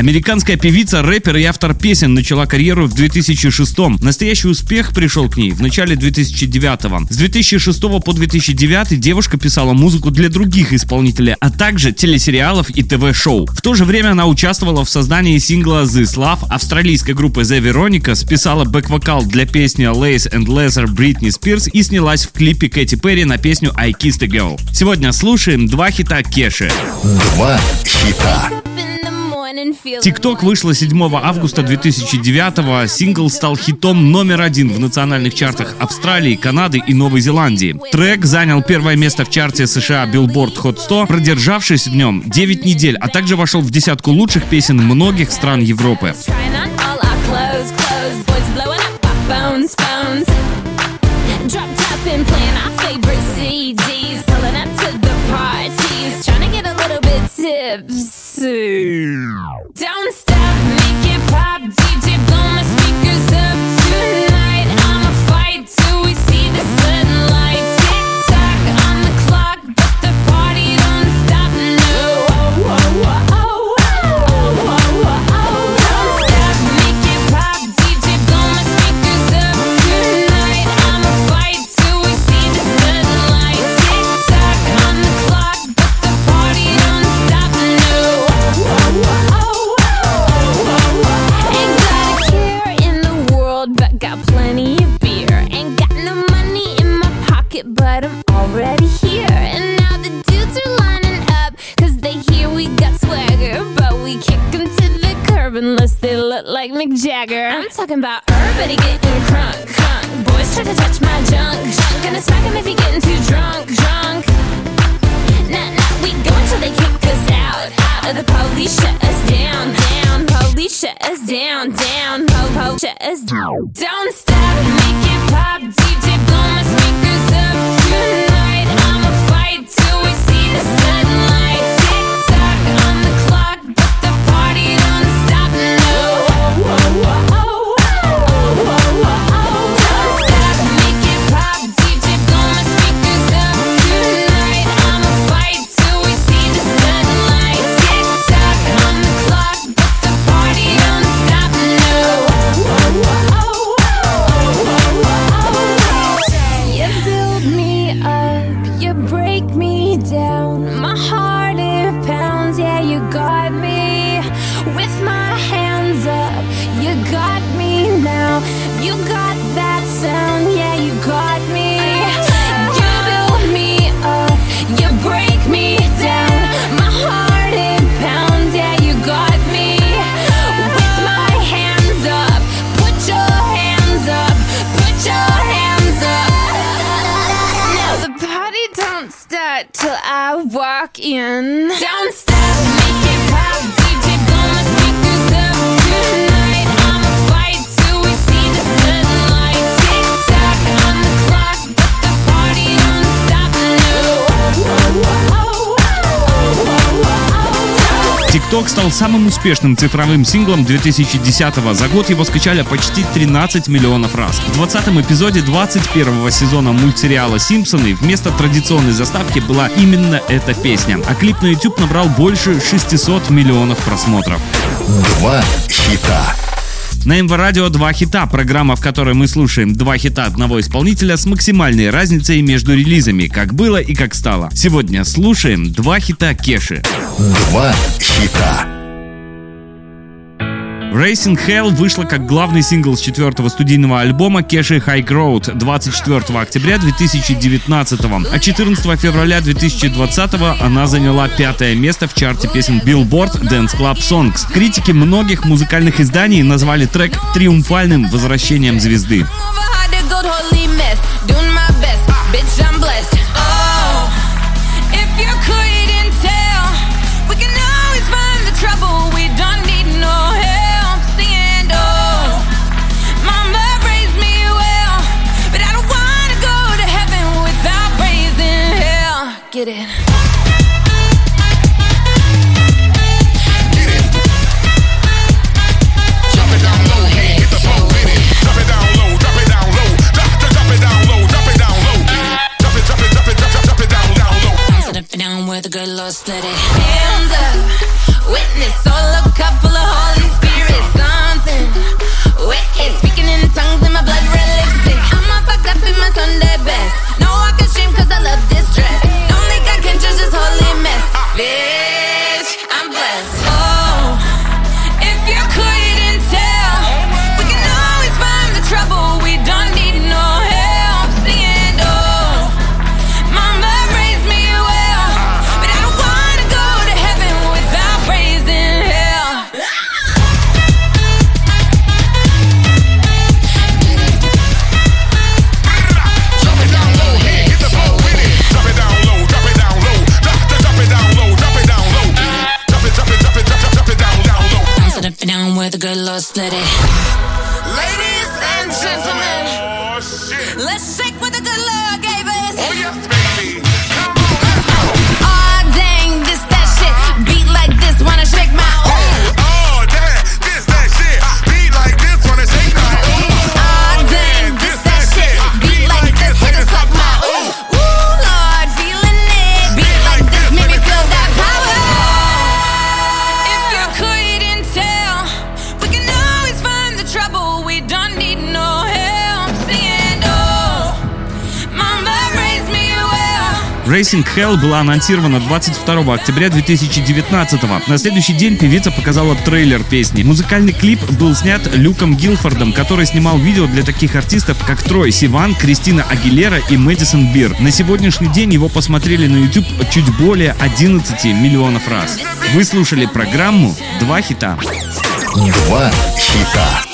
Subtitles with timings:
[0.00, 3.98] Американская певица, рэпер и автор песен начала карьеру в 2006-м.
[4.00, 7.06] Настоящий успех пришел к ней в начале 2009-го.
[7.10, 13.44] С 2006 по 2009 девушка писала музыку для других исполнителей, а также телесериалов и ТВ-шоу.
[13.44, 18.14] В то же время она участвовала в создании сингла This Love австралийской группы The Veronica,
[18.14, 23.26] списала бэк-вокал для песни Lace and Lesser Britney Spears и снялась в клипе Кэти Перри
[23.26, 24.58] на песню I Kissed a Girl.
[24.72, 26.70] Сегодня слушаем два хита Кеши.
[27.34, 28.50] Два хита.
[29.60, 36.82] TikTok вышла 7 августа 2009 Сингл стал хитом номер один в национальных чартах Австралии, Канады
[36.86, 37.78] и Новой Зеландии.
[37.92, 42.96] Трек занял первое место в чарте США Billboard Hot 100, продержавшись в нем 9 недель,
[42.96, 46.14] а также вошел в десятку лучших песен многих стран Европы.
[51.48, 53.19] Drop top and playing our favorite
[106.60, 107.46] like Mick Jagger.
[107.46, 110.26] I'm talking about everybody getting crunk, crunk.
[110.26, 112.04] Boys try to touch my junk, junk.
[112.04, 114.26] Gonna smack 'em if he getting too drunk, drunk.
[115.48, 117.68] Nah, nah, we go until they kick us out.
[118.04, 120.26] Out of the police shut us down, down.
[120.26, 122.26] Police shut us down, down.
[122.26, 123.70] Po, po, shut us down.
[123.72, 124.14] Don't
[190.80, 191.68] back in.
[191.68, 192.29] Downstairs!
[208.50, 211.72] TikTok стал самым успешным цифровым синглом 2010-го.
[211.72, 214.40] За год его скачали почти 13 миллионов раз.
[214.40, 220.98] В 20-м эпизоде 21-го сезона мультсериала «Симпсоны» вместо традиционной заставки была именно эта песня.
[221.08, 224.40] А клип на YouTube набрал больше 600 миллионов просмотров.
[225.20, 226.34] Два хита.
[227.04, 231.24] На МВ Радио два хита, программа, в которой мы слушаем два хита одного исполнителя с
[231.24, 234.50] максимальной разницей между релизами, как было и как стало.
[234.54, 236.82] Сегодня слушаем два хита Кеши.
[237.18, 238.79] Два хита.
[240.92, 246.78] Racing Hell вышла как главный сингл с четвертого студийного альбома Кеши High Road 24 октября
[246.78, 253.98] 2019, а 14 февраля 2020 она заняла пятое место в чарте песен Billboard Dance Club
[253.98, 254.52] Songs.
[254.52, 259.24] Критики многих музыкальных изданий назвали трек триумфальным возвращением звезды.
[345.60, 346.68] where the good Lord split it.
[347.76, 349.29] Ladies and gentlemen.
[383.90, 387.82] Racing Hell была анонсирована 22 октября 2019 -го.
[387.88, 390.22] На следующий день певица показала трейлер песни.
[390.22, 395.56] Музыкальный клип был снят Люком Гилфордом, который снимал видео для таких артистов, как Трой Сиван,
[395.56, 397.58] Кристина Агилера и Мэдисон Бир.
[397.58, 402.16] На сегодняшний день его посмотрели на YouTube чуть более 11 миллионов раз.
[402.54, 404.56] Вы слушали программу «Два хита».
[405.34, 406.89] Два хита.